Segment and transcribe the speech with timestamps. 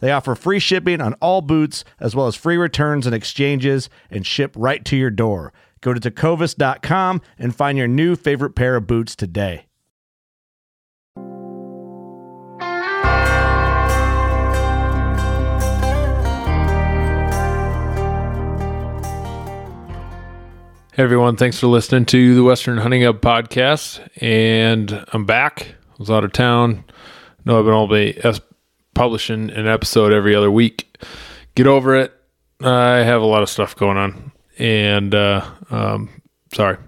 [0.00, 4.26] They offer free shipping on all boots, as well as free returns and exchanges, and
[4.26, 5.52] ship right to your door.
[5.80, 9.64] Go to tecovas.com and find your new favorite pair of boots today.
[20.98, 24.00] Hey everyone, thanks for listening to the Western Hunting Hub podcast.
[24.20, 25.76] And I'm back.
[25.92, 26.82] I was out of town.
[27.44, 28.18] No, I've been only
[28.98, 31.00] publishing an episode every other week.
[31.54, 32.12] Get over it.
[32.60, 34.32] I have a lot of stuff going on.
[34.58, 36.20] And uh, um,
[36.52, 36.78] sorry.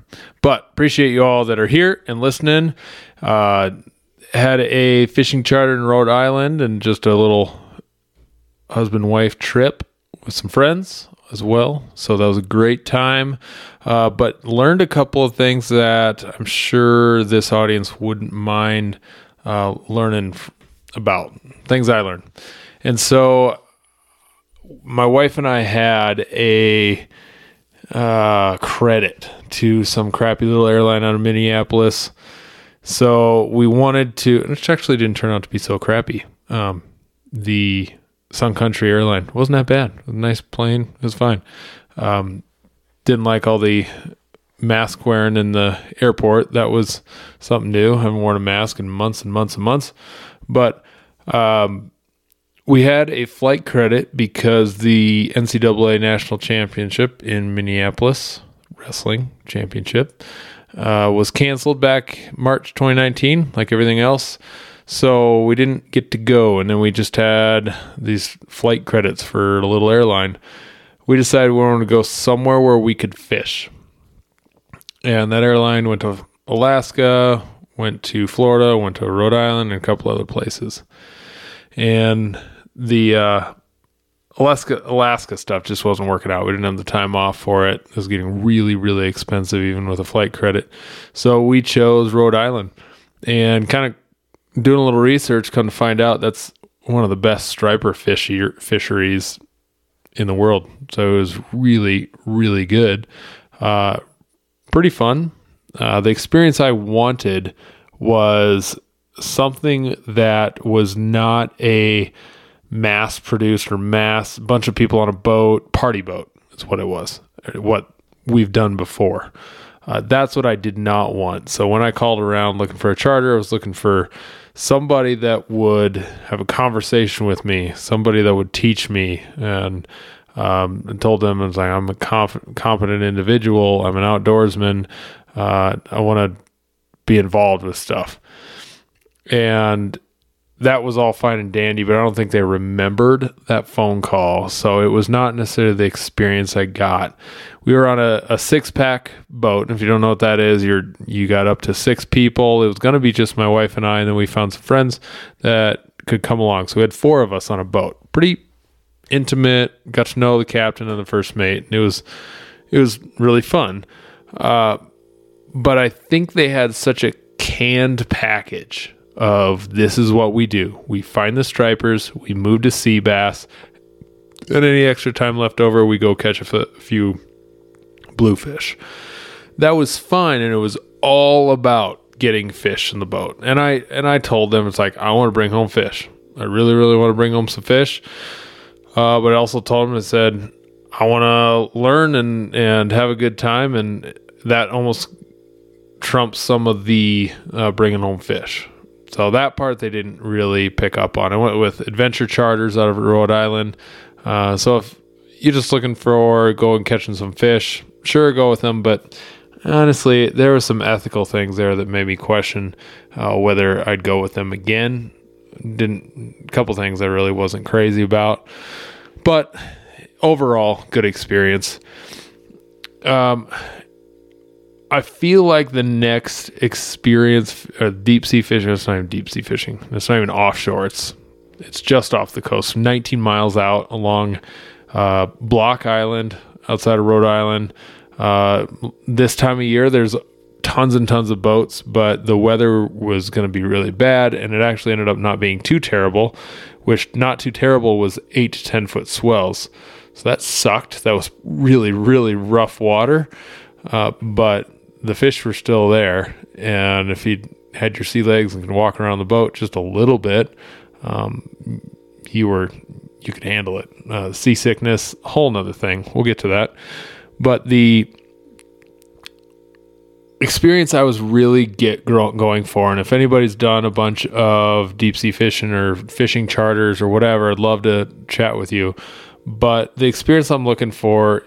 [0.42, 2.74] But appreciate you all that are here and listening.
[3.22, 3.70] Uh,
[4.34, 7.60] had a fishing charter in Rhode Island and just a little
[8.70, 9.84] husband wife trip
[10.24, 11.84] with some friends as well.
[11.94, 13.38] So that was a great time.
[13.84, 18.98] Uh, but learned a couple of things that I'm sure this audience wouldn't mind
[19.44, 20.34] uh, learning
[20.94, 21.32] about
[21.66, 22.24] things I learned.
[22.82, 23.60] And so
[24.82, 27.06] my wife and I had a
[27.90, 32.10] uh, credit to some crappy little airline out of Minneapolis.
[32.82, 36.24] So we wanted to, which actually didn't turn out to be so crappy.
[36.48, 36.82] Um,
[37.32, 37.88] the
[38.32, 40.06] Sun Country airline wasn't that bad.
[40.06, 40.92] Was nice plane.
[40.96, 41.42] It was fine.
[41.96, 42.42] Um,
[43.04, 43.86] didn't like all the
[44.60, 46.52] mask wearing in the airport.
[46.52, 47.02] That was
[47.38, 47.94] something new.
[47.94, 49.92] I haven't worn a mask in months and months and months.
[50.52, 50.84] But
[51.28, 51.90] um,
[52.66, 58.40] we had a flight credit because the NCAA National Championship in Minneapolis,
[58.76, 60.22] Wrestling Championship,
[60.76, 64.38] uh, was canceled back March 2019, like everything else.
[64.86, 69.60] So we didn't get to go, and then we just had these flight credits for
[69.60, 70.36] a little airline.
[71.06, 73.70] We decided we wanted to go somewhere where we could fish.
[75.04, 77.42] And that airline went to Alaska,
[77.80, 80.84] went to Florida, went to Rhode Island, and a couple other places.
[81.76, 82.38] And
[82.76, 83.54] the uh,
[84.36, 86.46] Alaska Alaska stuff just wasn't working out.
[86.46, 87.80] We didn't have the time off for it.
[87.90, 90.70] It was getting really, really expensive, even with a flight credit.
[91.12, 92.70] So we chose Rhode Island,
[93.26, 96.52] and kind of doing a little research, come to find out that's
[96.82, 99.38] one of the best striper fisheries
[100.14, 100.68] in the world.
[100.92, 103.06] So it was really, really good.
[103.60, 104.00] Uh,
[104.72, 105.32] pretty fun.
[105.78, 107.54] Uh, the experience I wanted
[107.98, 108.78] was
[109.20, 112.12] something that was not a
[112.70, 116.86] mass produced or mass bunch of people on a boat, party boat is what it
[116.86, 117.20] was,
[117.54, 117.92] what
[118.26, 119.32] we've done before.
[119.86, 121.48] Uh, that's what I did not want.
[121.48, 124.10] So when I called around looking for a charter, I was looking for
[124.54, 129.88] somebody that would have a conversation with me, somebody that would teach me, and
[130.36, 133.84] um, told them I was like, I'm a conf- competent individual.
[133.84, 134.86] I'm an outdoorsman.
[135.34, 136.42] Uh, I want to
[137.06, 138.20] be involved with stuff,
[139.30, 139.98] and
[140.60, 144.50] that was all fine and dandy, but I don't think they remembered that phone call.
[144.50, 147.18] So it was not necessarily the experience I got.
[147.64, 149.68] We were on a, a six pack boat.
[149.68, 152.62] And if you don't know what that is, you're you got up to six people.
[152.62, 155.00] It was gonna be just my wife and I, and then we found some friends
[155.40, 156.68] that could come along.
[156.68, 157.96] So we had four of us on a boat.
[158.12, 158.44] Pretty
[159.10, 161.64] intimate, got to know the captain and the first mate.
[161.64, 162.02] And it was
[162.70, 163.86] it was really fun.
[164.36, 164.76] Uh,
[165.54, 170.78] but I think they had such a canned package of this is what we do.
[170.86, 173.46] We find the stripers, we move to sea bass,
[174.48, 177.20] And any extra time left over, we go catch a f- few
[178.16, 178.78] bluefish.
[179.58, 183.38] That was fine, and it was all about getting fish in the boat.
[183.42, 186.08] And I and I told them it's like I want to bring home fish.
[186.36, 188.02] I really, really want to bring home some fish.
[188.96, 190.50] Uh, but I also told them I said
[190.98, 191.22] I want
[191.72, 195.08] to learn and and have a good time, and that almost
[196.00, 198.68] trumps some of the uh, bringing home fish.
[199.12, 201.32] So that part they didn't really pick up on.
[201.32, 203.76] I went with adventure charters out of Rhode Island.
[204.24, 204.94] Uh, so if
[205.40, 208.82] you're just looking for going catching some fish, sure go with them.
[208.82, 209.20] But
[209.64, 212.74] honestly, there were some ethical things there that made me question
[213.16, 215.10] uh, whether I'd go with them again.
[215.60, 218.46] Didn't a couple things I really wasn't crazy about,
[219.24, 219.54] but
[220.22, 221.80] overall, good experience.
[223.04, 223.48] Um,
[224.90, 228.70] I feel like the next experience, uh, deep sea fishing.
[228.70, 229.78] It's not even deep sea fishing.
[229.92, 230.86] It's not even offshore.
[230.86, 231.14] It's
[231.60, 234.40] it's just off the coast, 19 miles out along
[234.94, 236.36] uh, Block Island
[236.68, 237.74] outside of Rhode Island.
[238.18, 238.66] Uh,
[239.06, 240.16] this time of year, there's
[240.62, 244.54] tons and tons of boats, but the weather was going to be really bad, and
[244.54, 246.34] it actually ended up not being too terrible.
[246.84, 249.68] Which not too terrible was eight to ten foot swells,
[250.14, 251.04] so that sucked.
[251.04, 253.28] That was really really rough water,
[253.84, 256.34] uh, but the fish were still there.
[256.56, 257.42] And if you
[257.74, 260.56] had your sea legs and could walk around the boat just a little bit,
[261.02, 261.48] um,
[262.28, 262.70] you were
[263.20, 263.90] you could handle it.
[264.08, 266.10] Uh, seasickness, whole nother thing.
[266.14, 266.74] We'll get to that.
[267.38, 268.10] But the
[270.40, 275.16] experience I was really get going for, and if anybody's done a bunch of deep
[275.16, 278.94] sea fishing or fishing charters or whatever, I'd love to chat with you.
[279.46, 281.44] But the experience I'm looking for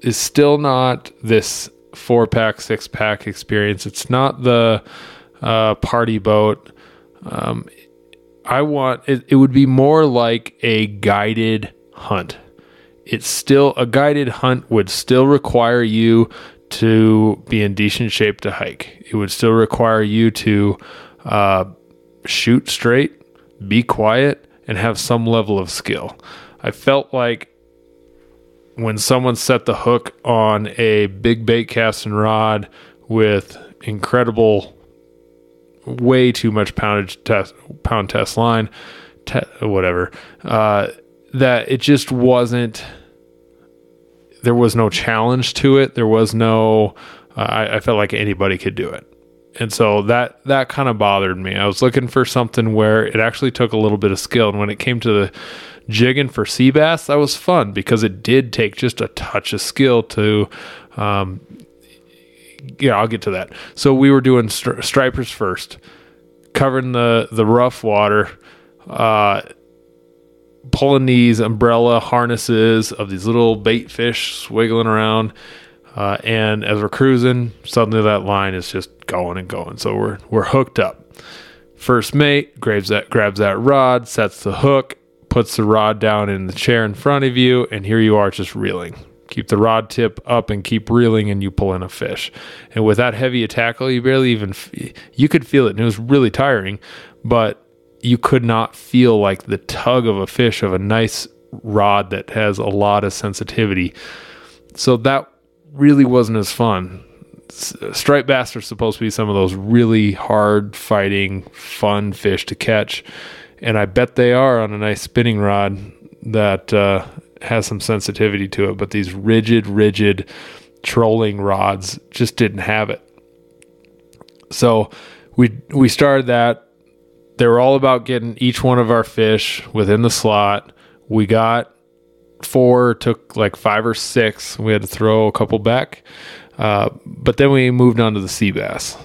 [0.00, 3.86] is still not this four pack, six pack experience.
[3.86, 4.82] It's not the
[5.40, 6.70] uh, party boat.
[7.24, 7.66] Um,
[8.44, 12.38] I want it, it would be more like a guided hunt.
[13.04, 16.28] It's still a guided hunt would still require you
[16.70, 19.04] to be in decent shape to hike.
[19.10, 20.78] It would still require you to
[21.24, 21.64] uh,
[22.24, 23.20] shoot straight,
[23.68, 26.16] be quiet, and have some level of skill.
[26.60, 27.51] I felt like
[28.74, 32.68] when someone set the hook on a big bait casting rod
[33.08, 34.76] with incredible,
[35.84, 38.70] way too much poundage test, pound test line,
[39.26, 40.10] te- whatever,
[40.42, 40.88] uh,
[41.34, 42.84] that it just wasn't.
[44.42, 45.94] There was no challenge to it.
[45.94, 46.94] There was no.
[47.36, 49.06] Uh, I, I felt like anybody could do it
[49.58, 51.54] and so that that kind of bothered me.
[51.54, 54.58] I was looking for something where it actually took a little bit of skill, and
[54.58, 55.32] when it came to the
[55.88, 59.60] jigging for sea bass, that was fun because it did take just a touch of
[59.60, 60.48] skill to.
[60.96, 61.40] Um,
[62.78, 63.52] yeah, I'll get to that.
[63.74, 65.78] So we were doing stri- stripers first,
[66.52, 68.30] covering the the rough water,
[68.86, 69.42] uh,
[70.70, 75.32] pulling these umbrella harnesses of these little bait fish swiggling around.
[75.94, 79.76] Uh, and as we're cruising, suddenly that line is just going and going.
[79.76, 81.14] So we're we're hooked up.
[81.76, 84.96] First mate grabs that grabs that rod, sets the hook,
[85.32, 88.30] puts the rod down in the chair in front of you, and here you are
[88.30, 88.94] just reeling.
[89.28, 92.30] Keep the rod tip up and keep reeling, and you pull in a fish.
[92.74, 94.52] And with that heavy tackle, you barely even
[95.14, 96.78] you could feel it, and it was really tiring,
[97.24, 97.66] but
[98.02, 101.26] you could not feel like the tug of a fish of a nice
[101.62, 103.94] rod that has a lot of sensitivity.
[104.74, 105.32] So that
[105.72, 107.02] really wasn't as fun.
[107.48, 112.54] Striped bass are supposed to be some of those really hard fighting, fun fish to
[112.54, 113.02] catch
[113.62, 115.78] and I bet they are on a nice spinning rod
[116.22, 117.06] that uh,
[117.40, 118.76] has some sensitivity to it.
[118.76, 120.28] But these rigid, rigid
[120.82, 123.00] trolling rods just didn't have it.
[124.50, 124.90] So
[125.36, 126.68] we we started that.
[127.38, 130.72] They were all about getting each one of our fish within the slot.
[131.08, 131.74] We got
[132.42, 134.58] four, took like five or six.
[134.58, 136.02] We had to throw a couple back.
[136.58, 138.96] Uh, but then we moved on to the sea bass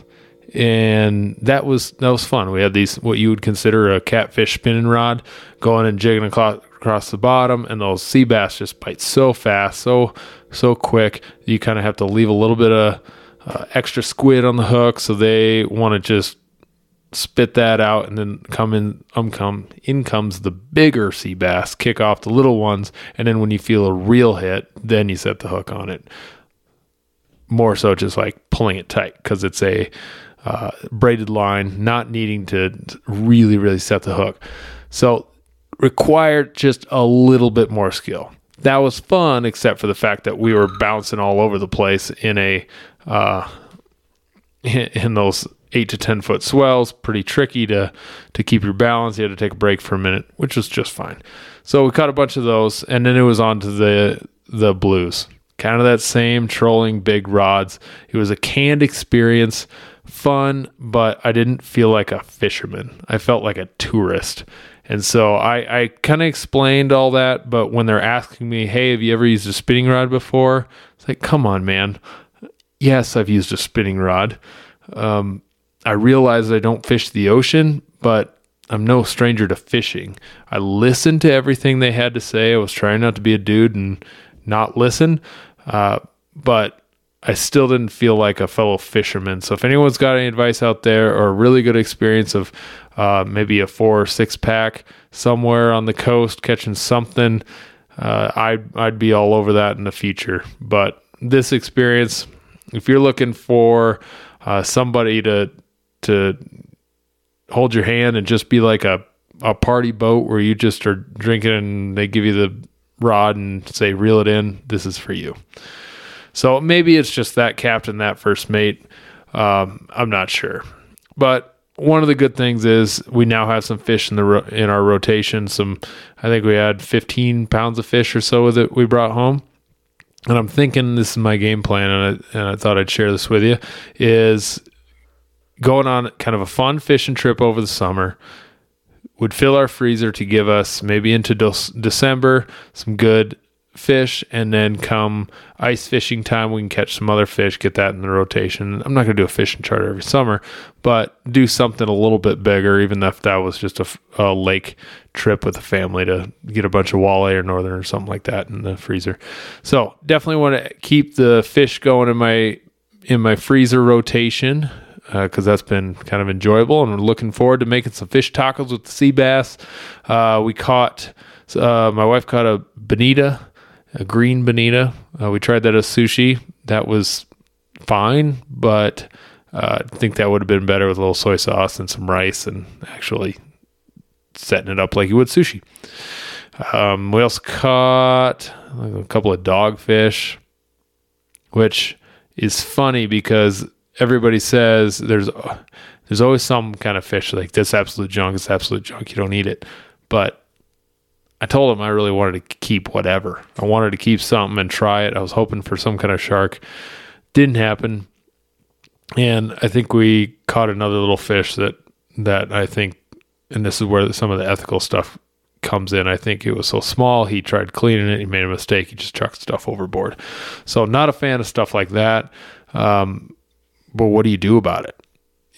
[0.58, 2.52] and that was that was fun.
[2.52, 5.22] We had these what you would consider a catfish spinning rod
[5.60, 10.16] going and jigging across, the bottom, and those sea bass just bite so fast, so
[10.50, 11.22] so quick.
[11.46, 13.00] You kind of have to leave a little bit of
[13.46, 16.38] uh, extra squid on the hook, so they want to just
[17.12, 19.04] spit that out, and then come in.
[19.16, 23.40] Um, come in comes the bigger sea bass, kick off the little ones, and then
[23.40, 26.10] when you feel a real hit, then you set the hook on it.
[27.48, 29.90] More so, just like pulling it tight because it's a
[30.48, 32.72] uh, braided line, not needing to
[33.06, 34.42] really, really set the hook.
[34.90, 35.28] So
[35.80, 38.32] required just a little bit more skill.
[38.60, 42.10] That was fun, except for the fact that we were bouncing all over the place
[42.10, 42.66] in a
[43.06, 43.48] uh,
[44.64, 47.92] in, in those eight to ten foot swells, pretty tricky to
[48.34, 49.18] to keep your balance.
[49.18, 51.22] You had to take a break for a minute, which was just fine.
[51.64, 54.74] So we caught a bunch of those, and then it was on to the the
[54.74, 55.28] blues.
[55.58, 57.80] Kind of that same trolling big rods.
[58.10, 59.66] It was a canned experience,
[60.08, 63.02] fun, but I didn't feel like a fisherman.
[63.08, 64.46] I felt like a tourist.
[64.86, 68.92] And so I, I kind of explained all that, but when they're asking me, hey,
[68.92, 70.68] have you ever used a spinning rod before?
[70.96, 72.00] It's like, come on, man.
[72.80, 74.40] Yes, I've used a spinning rod.
[74.94, 75.42] Um,
[75.86, 80.18] I realize I don't fish the ocean, but I'm no stranger to fishing.
[80.52, 82.54] I listened to everything they had to say.
[82.54, 84.04] I was trying not to be a dude and
[84.46, 85.22] not listen,
[85.66, 86.00] uh,
[86.36, 86.82] but
[87.24, 89.42] I still didn't feel like a fellow fisherman.
[89.42, 92.52] So if anyone's got any advice out there or a really good experience of
[92.96, 97.42] uh, maybe a four or six pack somewhere on the coast catching something,
[97.98, 100.44] uh, I'd I'd be all over that in the future.
[100.62, 102.28] But this experience,
[102.74, 104.00] if you're looking for
[104.42, 105.50] uh, somebody to
[106.04, 106.38] to
[107.50, 109.04] hold your hand and just be like a
[109.42, 112.68] a party boat where you just are drinking and they give you the
[113.00, 115.36] rod and say reel it in, this is for you.
[116.38, 118.86] So maybe it's just that captain, that first mate.
[119.34, 120.64] Um, I'm not sure,
[121.18, 124.46] but one of the good things is we now have some fish in the ro-
[124.52, 125.48] in our rotation.
[125.48, 125.80] Some,
[126.20, 129.42] I think we had 15 pounds of fish or so that we brought home.
[130.28, 133.12] And I'm thinking this is my game plan, and I, and I thought I'd share
[133.12, 133.58] this with you.
[133.96, 134.62] Is
[135.60, 138.16] going on kind of a fun fishing trip over the summer.
[139.18, 143.40] Would fill our freezer to give us maybe into de- December some good
[143.78, 145.30] fish, and then come
[145.60, 148.82] ice fishing time, we can catch some other fish, get that in the rotation.
[148.86, 150.42] I'm not going to do a fishing charter every summer,
[150.82, 154.76] but do something a little bit bigger, even if that was just a, a lake
[155.14, 158.24] trip with the family to get a bunch of walleye or northern or something like
[158.24, 159.18] that in the freezer.
[159.64, 162.60] So definitely want to keep the fish going in my
[163.04, 164.70] in my freezer rotation
[165.12, 166.84] because uh, that's been kind of enjoyable.
[166.84, 169.58] And we're looking forward to making some fish tacos with the sea bass.
[170.06, 171.14] Uh, we caught,
[171.56, 173.47] uh, my wife caught a bonita,
[173.98, 174.94] a green bonita.
[175.22, 176.40] Uh, we tried that as sushi.
[176.66, 177.26] That was
[177.82, 179.12] fine, but
[179.54, 182.10] uh, I think that would have been better with a little soy sauce and some
[182.10, 183.38] rice and actually
[184.36, 185.62] setting it up like you would sushi.
[186.74, 190.38] Um, we also caught a couple of dogfish,
[191.52, 191.98] which
[192.36, 193.66] is funny because
[194.00, 195.30] everybody says there's
[196.08, 198.36] there's always some kind of fish like this absolute junk.
[198.36, 199.10] It's absolute junk.
[199.10, 199.66] You don't eat it.
[200.10, 200.47] But
[201.40, 203.44] I told him I really wanted to keep whatever.
[203.60, 205.16] I wanted to keep something and try it.
[205.16, 206.60] I was hoping for some kind of shark.
[207.34, 208.08] Didn't happen.
[209.16, 211.76] And I think we caught another little fish that
[212.18, 212.98] that I think
[213.52, 215.18] and this is where some of the ethical stuff
[215.62, 216.08] comes in.
[216.08, 218.96] I think it was so small, he tried cleaning it, he made a mistake, he
[218.96, 220.16] just chucked stuff overboard.
[220.66, 222.32] So not a fan of stuff like that.
[222.74, 223.36] Um,
[223.94, 224.96] but what do you do about it?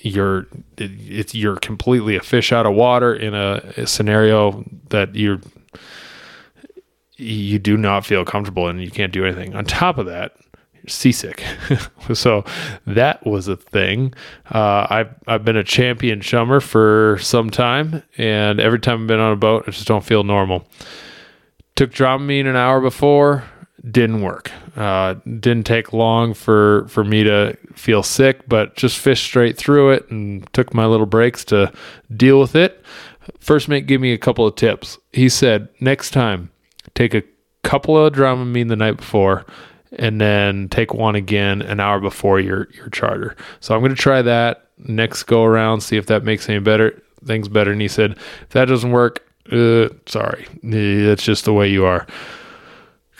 [0.01, 5.41] You're it's you're completely a fish out of water in a, a scenario that you're
[7.17, 9.55] you do not feel comfortable and you can't do anything.
[9.55, 10.35] On top of that,
[10.73, 11.43] you're seasick.
[12.13, 12.45] so
[12.87, 14.13] that was a thing.
[14.49, 19.19] Uh, I've I've been a champion chummer for some time, and every time I've been
[19.19, 20.67] on a boat, I just don't feel normal.
[21.75, 23.43] Took Dramamine an hour before
[23.89, 24.51] didn't work.
[24.75, 29.91] Uh, didn't take long for for me to feel sick, but just fished straight through
[29.91, 31.71] it and took my little breaks to
[32.15, 32.83] deal with it.
[33.39, 34.97] First mate gave me a couple of tips.
[35.11, 36.51] He said, next time,
[36.95, 37.23] take a
[37.63, 39.45] couple of Dramamine the night before,
[39.93, 43.35] and then take one again an hour before your your charter.
[43.59, 47.01] So I'm going to try that next go around, see if that makes any better
[47.25, 47.71] things better.
[47.71, 52.07] And he said, if that doesn't work, uh, sorry, that's just the way you are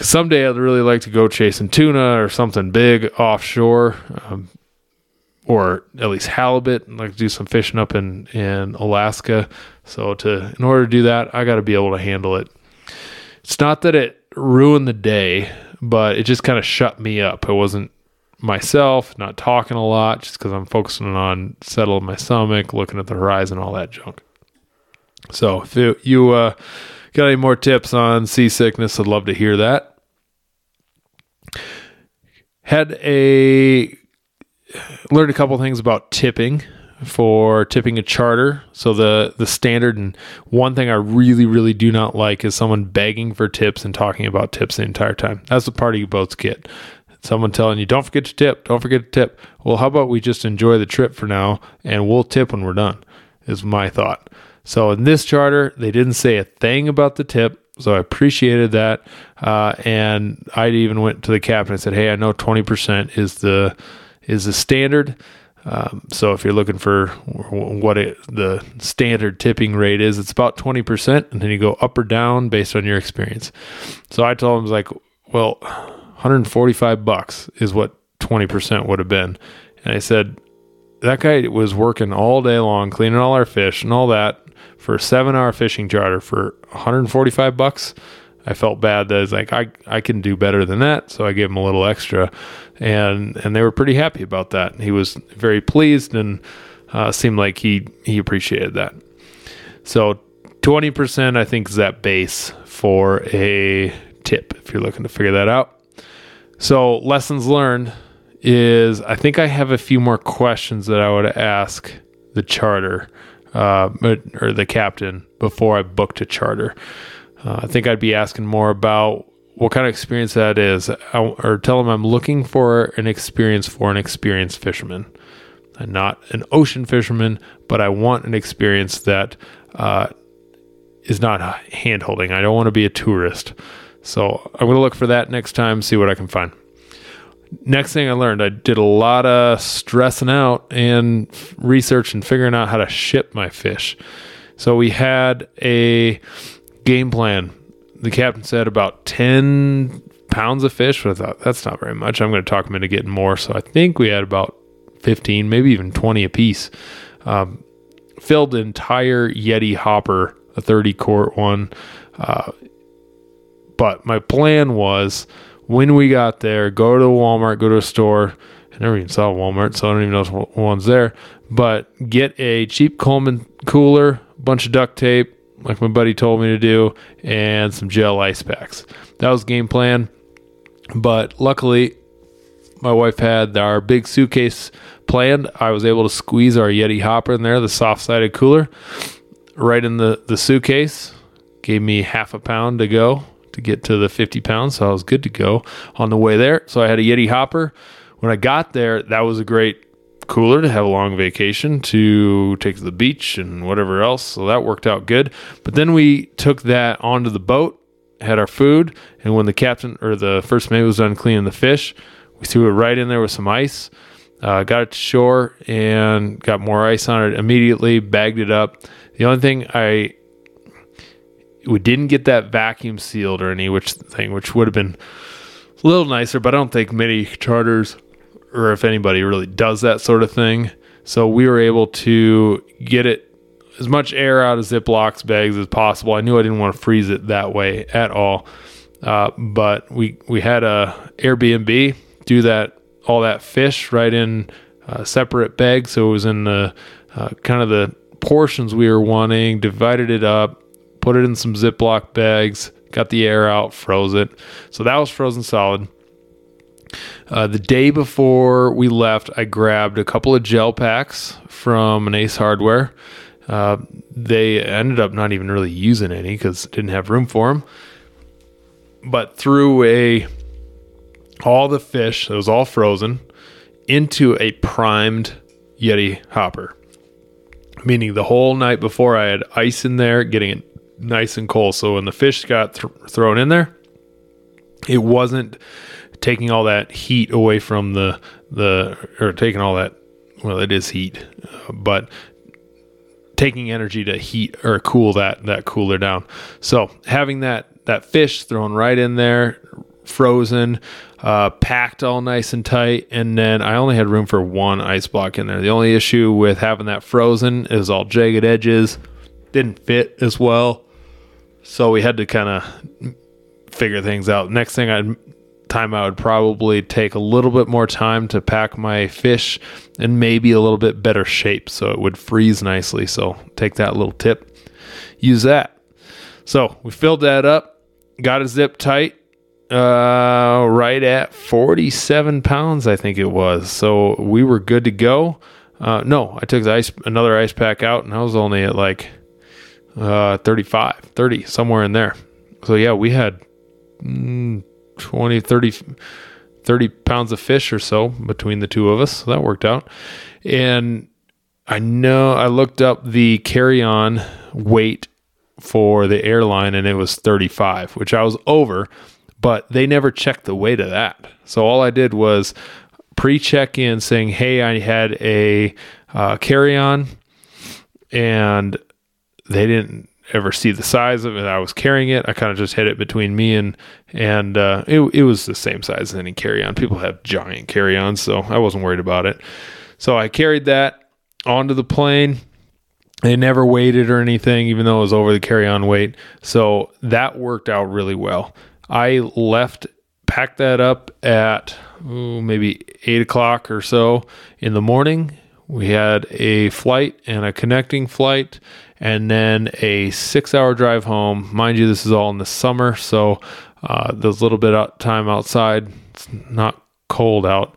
[0.02, 4.50] someday I'd really like to go chasing tuna or something big offshore, um,
[5.50, 6.84] or at least halibut.
[6.88, 9.50] I'd like do some fishing up in in Alaska.
[9.84, 12.50] So to in order to do that, I got to be able to handle it.
[13.40, 15.52] It's not that it ruined the day,
[15.82, 17.50] but it just kind of shut me up.
[17.50, 17.90] I wasn't
[18.38, 23.08] myself, not talking a lot, just because I'm focusing on settling my stomach, looking at
[23.08, 24.22] the horizon, all that junk.
[25.32, 26.54] So if you, you uh,
[27.14, 29.98] got any more tips on seasickness, I'd love to hear that
[32.62, 33.88] had a
[35.12, 36.64] learned a couple things about tipping
[37.04, 38.64] for tipping a charter.
[38.74, 42.86] So the the standard and one thing I really really do not like is someone
[42.86, 45.42] begging for tips and talking about tips the entire time.
[45.48, 46.68] That's the part of you boats get.
[47.22, 49.40] Someone telling you don't forget to tip, don't forget to tip.
[49.64, 52.74] Well, how about we just enjoy the trip for now and we'll tip when we're
[52.74, 53.04] done.
[53.46, 54.30] Is my thought.
[54.64, 57.66] So in this charter, they didn't say a thing about the tip.
[57.80, 59.02] So I appreciated that.
[59.42, 63.36] Uh, and I even went to the captain and said, "Hey, I know 20% is
[63.36, 63.76] the
[64.30, 65.16] is the standard.
[65.66, 70.56] Um, so if you're looking for what it, the standard tipping rate is, it's about
[70.56, 73.52] 20%, and then you go up or down based on your experience.
[74.10, 74.88] So I told him, I like,
[75.34, 79.38] well, 145 bucks is what 20% would have been.
[79.84, 80.40] And I said,
[81.02, 84.42] that guy was working all day long, cleaning all our fish and all that
[84.78, 87.94] for a seven hour fishing charter for 145 bucks.
[88.46, 91.34] I felt bad that it's like I, I can do better than that, so I
[91.34, 92.32] gave him a little extra,
[92.80, 94.80] and and they were pretty happy about that.
[94.80, 96.40] He was very pleased and
[96.94, 98.94] uh, seemed like he he appreciated that.
[99.84, 100.20] So
[100.62, 103.94] twenty percent, I think, is that base for a
[104.24, 105.80] tip if you're looking to figure that out.
[106.58, 107.94] So lessons learned
[108.42, 111.94] is I think I have a few more questions that I would ask
[112.34, 113.10] the charter
[113.54, 113.90] uh,
[114.42, 116.76] or the captain before I booked a charter.
[117.44, 121.58] Uh, I think I'd be asking more about what kind of experience that is, or
[121.58, 125.06] tell them I'm looking for an experience for an experienced fisherman.
[125.78, 129.36] I'm not an ocean fisherman, but I want an experience that
[129.76, 130.08] uh,
[131.04, 131.42] is not
[131.74, 132.32] hand holding.
[132.32, 133.54] I don't want to be a tourist.
[134.02, 136.52] So I'm going to look for that next time, see what I can find.
[137.66, 141.28] Next thing I learned, I did a lot of stressing out and
[141.58, 143.98] research and figuring out how to ship my fish.
[144.56, 146.22] So we had a
[146.84, 147.54] game plan.
[147.96, 152.22] The captain said about 10 pounds of fish, but I thought that's not very much.
[152.22, 153.36] I'm going to talk him into getting more.
[153.36, 154.56] So I think we had about
[155.02, 156.70] 15, maybe even 20 a piece.
[157.26, 157.64] Um,
[158.20, 161.72] filled the entire Yeti hopper, a 30 quart one.
[162.18, 162.52] Uh,
[163.78, 165.26] but my plan was
[165.68, 168.36] when we got there, go to Walmart, go to a store.
[168.74, 171.14] I never even saw Walmart, so I don't even know what one's there.
[171.50, 176.48] But get a cheap Coleman cooler, bunch of duct tape, like my buddy told me
[176.48, 178.86] to do, and some gel ice packs.
[179.20, 180.10] That was game plan.
[180.96, 181.96] But luckily,
[182.82, 184.72] my wife had our big suitcase
[185.08, 185.50] planned.
[185.56, 188.70] I was able to squeeze our Yeti hopper in there, the soft sided cooler,
[189.56, 191.14] right in the, the suitcase.
[191.62, 194.76] Gave me half a pound to go to get to the 50 pounds.
[194.76, 195.64] So I was good to go
[195.96, 196.64] on the way there.
[196.68, 197.74] So I had a Yeti hopper.
[198.20, 199.89] When I got there, that was a great
[200.30, 204.24] cooler to have a long vacation to take to the beach and whatever else.
[204.24, 205.34] So that worked out good.
[205.66, 207.82] But then we took that onto the boat,
[208.22, 211.52] had our food, and when the captain or the first mate was done cleaning the
[211.52, 211.94] fish,
[212.40, 213.90] we threw it right in there with some ice.
[214.42, 218.00] Uh, got it to shore and got more ice on it immediately.
[218.00, 218.84] Bagged it up.
[219.18, 220.14] The only thing I
[221.66, 224.96] we didn't get that vacuum sealed or any which thing, which would have been
[225.84, 226.40] a little nicer.
[226.40, 227.98] But I don't think many charters
[228.54, 230.72] or if anybody really does that sort of thing.
[231.04, 233.34] So we were able to get it
[233.80, 236.14] as much air out of Ziploc bags as possible.
[236.14, 238.46] I knew I didn't want to freeze it that way at all,
[239.02, 244.50] uh, but we we had a Airbnb do that all that fish right in
[244.88, 246.74] uh, separate bags, so it was in the
[247.16, 249.60] uh, kind of the portions we were wanting.
[249.60, 250.62] Divided it up,
[251.02, 254.30] put it in some Ziploc bags, got the air out, froze it.
[254.70, 255.88] So that was frozen solid.
[257.28, 262.16] Uh, the day before we left, I grabbed a couple of gel packs from an
[262.16, 262.94] Ace Hardware.
[263.48, 263.78] Uh,
[264.16, 267.64] they ended up not even really using any because didn't have room for them.
[269.04, 270.28] But threw a
[271.44, 273.20] all the fish that was all frozen
[273.88, 275.34] into a primed
[275.80, 276.76] Yeti hopper,
[277.86, 281.76] meaning the whole night before I had ice in there, getting it nice and cold.
[281.76, 283.76] So when the fish got th- thrown in there,
[284.88, 285.58] it wasn't
[286.22, 288.20] taking all that heat away from the
[288.52, 289.94] the or taking all that
[290.44, 292.10] well it is heat uh, but
[293.40, 296.26] taking energy to heat or cool that that cooler down.
[296.60, 299.62] So having that that fish thrown right in there
[300.04, 300.82] frozen
[301.20, 305.08] uh, packed all nice and tight and then i only had room for one ice
[305.08, 305.62] block in there.
[305.62, 308.98] The only issue with having that frozen is all jagged edges.
[309.54, 310.84] Didn't fit as well.
[311.64, 313.16] So we had to kind of
[313.72, 314.52] figure things out.
[314.52, 315.16] Next thing i
[315.70, 319.60] time I would probably take a little bit more time to pack my fish
[319.98, 323.08] and maybe a little bit better shape so it would freeze nicely.
[323.08, 324.56] So take that little tip,
[325.20, 325.78] use that.
[326.46, 327.82] So we filled that up,
[328.22, 329.16] got it zip tight,
[329.72, 333.70] uh, right at 47 pounds, I think it was.
[333.70, 335.40] So we were good to go.
[335.80, 338.76] Uh, no, I took the ice, another ice pack out and I was only at
[338.76, 339.10] like,
[339.96, 342.16] uh, 35, 30, somewhere in there.
[342.64, 343.40] So yeah, we had,
[344.04, 344.64] mm,
[345.00, 345.74] 20, 30,
[346.64, 349.18] 30 pounds of fish or so between the two of us.
[349.18, 349.90] So that worked out.
[350.44, 351.08] And
[351.68, 354.22] I know I looked up the carry on
[354.54, 355.08] weight
[355.60, 358.88] for the airline and it was 35, which I was over,
[359.40, 361.28] but they never checked the weight of that.
[361.46, 362.54] So all I did was
[363.16, 365.76] pre check in saying, Hey, I had a
[366.14, 367.08] uh, carry on,
[368.12, 368.78] and
[369.50, 371.46] they didn't ever see the size of it.
[371.46, 372.26] I was carrying it.
[372.28, 373.78] I kind of just hid it between me and
[374.14, 376.76] and uh, it it was the same size as any carry on.
[376.76, 379.42] People have giant carry ons, so I wasn't worried about it.
[379.98, 381.10] So I carried that
[381.46, 382.38] onto the plane.
[383.22, 386.16] They never waited or anything, even though it was over the carry on weight.
[386.42, 388.56] So that worked out really well.
[388.90, 389.88] I left,
[390.26, 394.24] packed that up at ooh, maybe eight o'clock or so
[394.60, 395.38] in the morning.
[395.68, 398.60] We had a flight and a connecting flight,
[399.00, 401.50] and then a six hour drive home.
[401.54, 403.40] Mind you, this is all in the summer, so
[403.84, 405.92] uh, there's a little bit of time outside.
[406.14, 407.76] It's not cold out.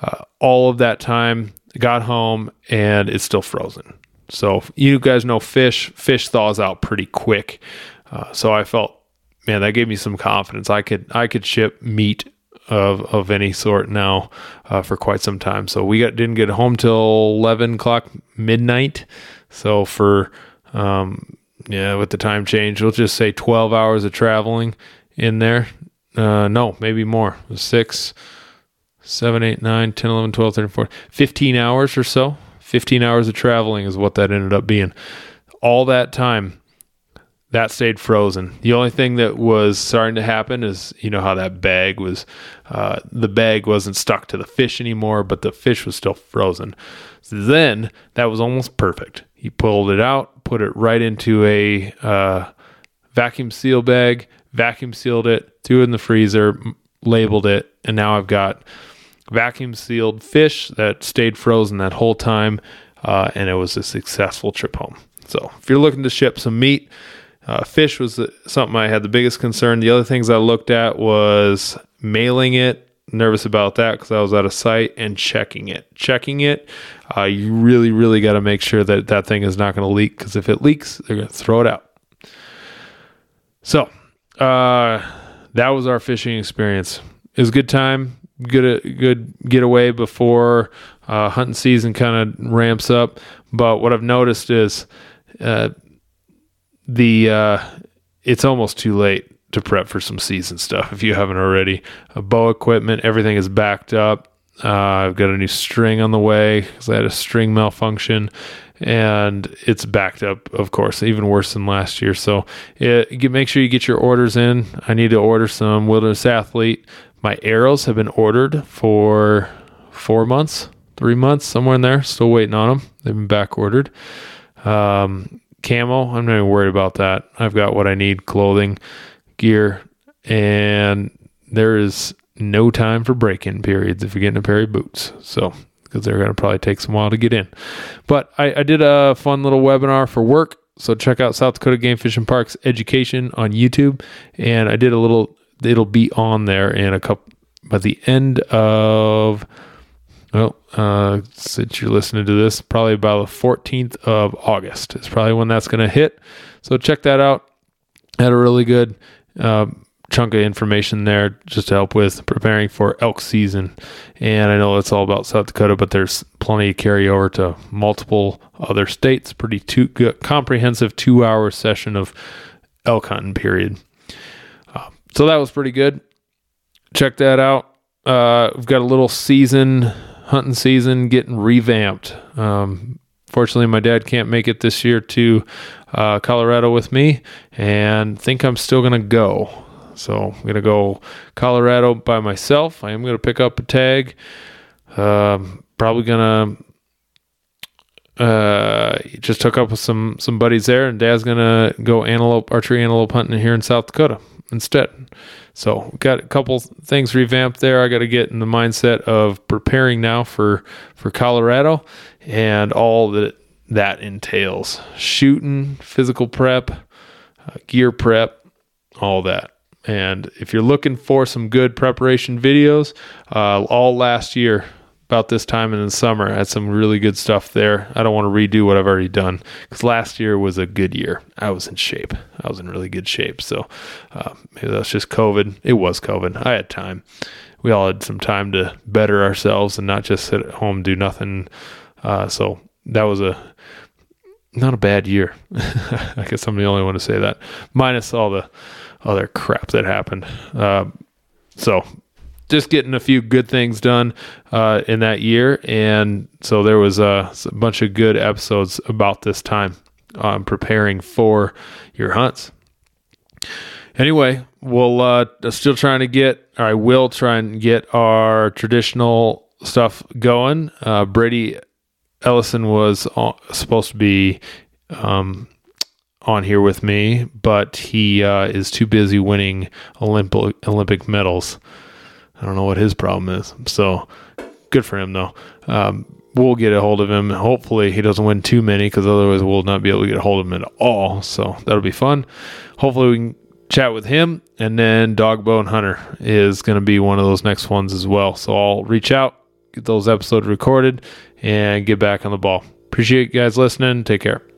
[0.00, 3.92] Uh, all of that time, got home, and it's still frozen.
[4.28, 5.90] So you guys know fish.
[5.94, 7.60] Fish thaws out pretty quick.
[8.10, 9.00] Uh, so I felt,
[9.46, 10.70] man, that gave me some confidence.
[10.70, 12.32] I could I could ship meat
[12.68, 14.30] of of any sort now
[14.66, 15.66] uh, for quite some time.
[15.68, 19.04] So we got didn't get home till eleven o'clock midnight.
[19.50, 20.30] So for
[20.72, 21.36] um,
[21.68, 24.74] yeah, with the time change, we'll just say twelve hours of traveling
[25.16, 25.68] in there.
[26.16, 27.36] Uh, no, maybe more.
[27.54, 28.14] Six,
[29.00, 32.36] seven, eight, nine, 10, 11, 12, 13, 14, 15 hours or so
[32.70, 34.92] 15 hours of traveling is what that ended up being.
[35.60, 36.59] All that time,
[37.52, 38.56] that stayed frozen.
[38.62, 42.24] The only thing that was starting to happen is, you know, how that bag was,
[42.66, 46.76] uh, the bag wasn't stuck to the fish anymore, but the fish was still frozen.
[47.22, 49.24] So then that was almost perfect.
[49.34, 52.50] He pulled it out, put it right into a uh,
[53.14, 56.60] vacuum seal bag, vacuum sealed it, threw it in the freezer,
[57.04, 58.62] labeled it, and now I've got
[59.32, 62.60] vacuum sealed fish that stayed frozen that whole time,
[63.02, 64.96] uh, and it was a successful trip home.
[65.26, 66.88] So if you're looking to ship some meat,
[67.46, 69.80] uh, fish was something I had the biggest concern.
[69.80, 72.86] The other things I looked at was mailing it.
[73.12, 75.92] Nervous about that because I was out of sight and checking it.
[75.96, 76.68] Checking it,
[77.16, 79.92] uh, you really, really got to make sure that that thing is not going to
[79.92, 81.90] leak because if it leaks, they're going to throw it out.
[83.62, 83.90] So
[84.38, 85.04] uh,
[85.54, 87.00] that was our fishing experience.
[87.34, 90.70] It was a good time good good getaway before
[91.08, 93.20] uh, hunting season kind of ramps up.
[93.52, 94.86] But what I've noticed is
[95.40, 95.70] uh,
[96.94, 97.64] the uh,
[98.22, 101.82] it's almost too late to prep for some season stuff if you haven't already.
[102.14, 104.28] Uh, bow equipment, everything is backed up.
[104.62, 108.28] Uh, I've got a new string on the way because I had a string malfunction,
[108.80, 112.14] and it's backed up, of course, even worse than last year.
[112.14, 112.44] So
[112.76, 114.66] it, make sure you get your orders in.
[114.86, 116.86] I need to order some Wilderness Athlete
[117.22, 119.48] my arrows have been ordered for
[119.90, 122.02] four months, three months, somewhere in there.
[122.02, 122.88] Still waiting on them.
[123.02, 123.90] They've been back ordered.
[124.64, 127.28] Um, camo, I'm not even worried about that.
[127.38, 128.78] I've got what I need clothing,
[129.36, 129.82] gear,
[130.24, 131.10] and
[131.50, 135.12] there is no time for break in periods if you're getting a pair of boots.
[135.20, 135.52] So,
[135.84, 137.48] because they're going to probably take some while to get in.
[138.06, 140.56] But I, I did a fun little webinar for work.
[140.78, 144.02] So check out South Dakota Game Fish and Parks Education on YouTube.
[144.38, 147.32] And I did a little it'll be on there in a couple
[147.64, 149.46] by the end of
[150.32, 155.32] well, uh, since you're listening to this, probably about the 14th of August is probably
[155.32, 156.18] when that's going to hit.
[156.62, 157.50] So check that out.
[158.18, 158.94] Had a really good
[159.38, 159.66] uh,
[160.10, 163.74] chunk of information there just to help with preparing for elk season.
[164.16, 168.40] And I know it's all about South Dakota, but there's plenty of carryover to multiple
[168.58, 169.32] other states.
[169.32, 172.14] Pretty two, good, comprehensive two hour session of
[172.84, 173.78] elk hunting period
[175.14, 176.00] so that was pretty good.
[176.94, 177.74] Check that out.
[178.06, 179.92] Uh, we've got a little season,
[180.30, 182.16] hunting season, getting revamped.
[182.38, 185.44] Um, fortunately, my dad can't make it this year to
[185.92, 189.50] uh, Colorado with me, and think I'm still gonna go.
[189.96, 191.00] So I'm gonna go
[191.34, 192.84] Colorado by myself.
[192.84, 194.14] I am gonna pick up a tag.
[194.96, 196.56] Um, probably gonna
[198.18, 202.82] uh, just hook up with some some buddies there, and Dad's gonna go antelope archery
[202.82, 204.20] antelope hunting here in South Dakota
[204.52, 205.10] instead.
[205.60, 207.82] So got a couple things revamped there.
[207.82, 211.84] I got to get in the mindset of preparing now for for Colorado
[212.22, 213.36] and all that
[213.68, 218.42] that entails: shooting, physical prep, uh, gear prep,
[219.02, 219.50] all that.
[219.84, 222.94] And if you're looking for some good preparation videos,
[223.30, 224.64] uh, all last year
[225.10, 226.30] about this time in the summer.
[226.30, 227.90] I had some really good stuff there.
[227.96, 230.94] I don't want to redo what I've already done because last year was a good
[230.94, 231.20] year.
[231.36, 232.14] I was in shape.
[232.40, 233.42] I was in really good shape.
[233.42, 233.66] So
[234.12, 235.56] uh, maybe that's just COVID.
[235.64, 236.46] It was COVID.
[236.46, 237.02] I had time.
[237.60, 240.94] We all had some time to better ourselves and not just sit at home do
[240.94, 241.48] nothing.
[242.04, 243.36] Uh, so that was a
[244.52, 245.34] not a bad year.
[245.56, 247.38] I guess I'm the only one to say that,
[247.74, 248.48] minus all the
[249.02, 250.24] other crap that happened.
[250.54, 250.84] Uh,
[251.56, 251.84] so
[252.50, 254.12] just getting a few good things done
[254.52, 259.22] uh, in that year, and so there was a, a bunch of good episodes about
[259.22, 259.76] this time
[260.16, 261.54] um, preparing for
[261.94, 262.52] your hunts.
[263.96, 269.48] Anyway, we'll uh, still trying to get, or I will try and get our traditional
[269.62, 270.70] stuff going.
[270.80, 271.58] Uh, Brady
[272.22, 273.06] Ellison was
[273.52, 274.40] supposed to be
[274.90, 275.48] um,
[276.22, 279.68] on here with me, but he uh, is too busy winning
[280.00, 281.58] Olympic Olympic medals.
[282.40, 283.54] I don't know what his problem is.
[283.66, 284.08] So
[284.70, 285.34] good for him, though.
[285.66, 287.30] Um, we'll get a hold of him.
[287.30, 290.22] Hopefully, he doesn't win too many because otherwise, we'll not be able to get a
[290.22, 291.22] hold of him at all.
[291.22, 292.24] So that'll be fun.
[292.78, 293.36] Hopefully, we can
[293.68, 294.42] chat with him.
[294.58, 298.34] And then Dogbone Hunter is going to be one of those next ones as well.
[298.34, 299.36] So I'll reach out,
[299.72, 301.04] get those episodes recorded,
[301.42, 302.64] and get back on the ball.
[302.86, 304.04] Appreciate you guys listening.
[304.04, 304.49] Take care.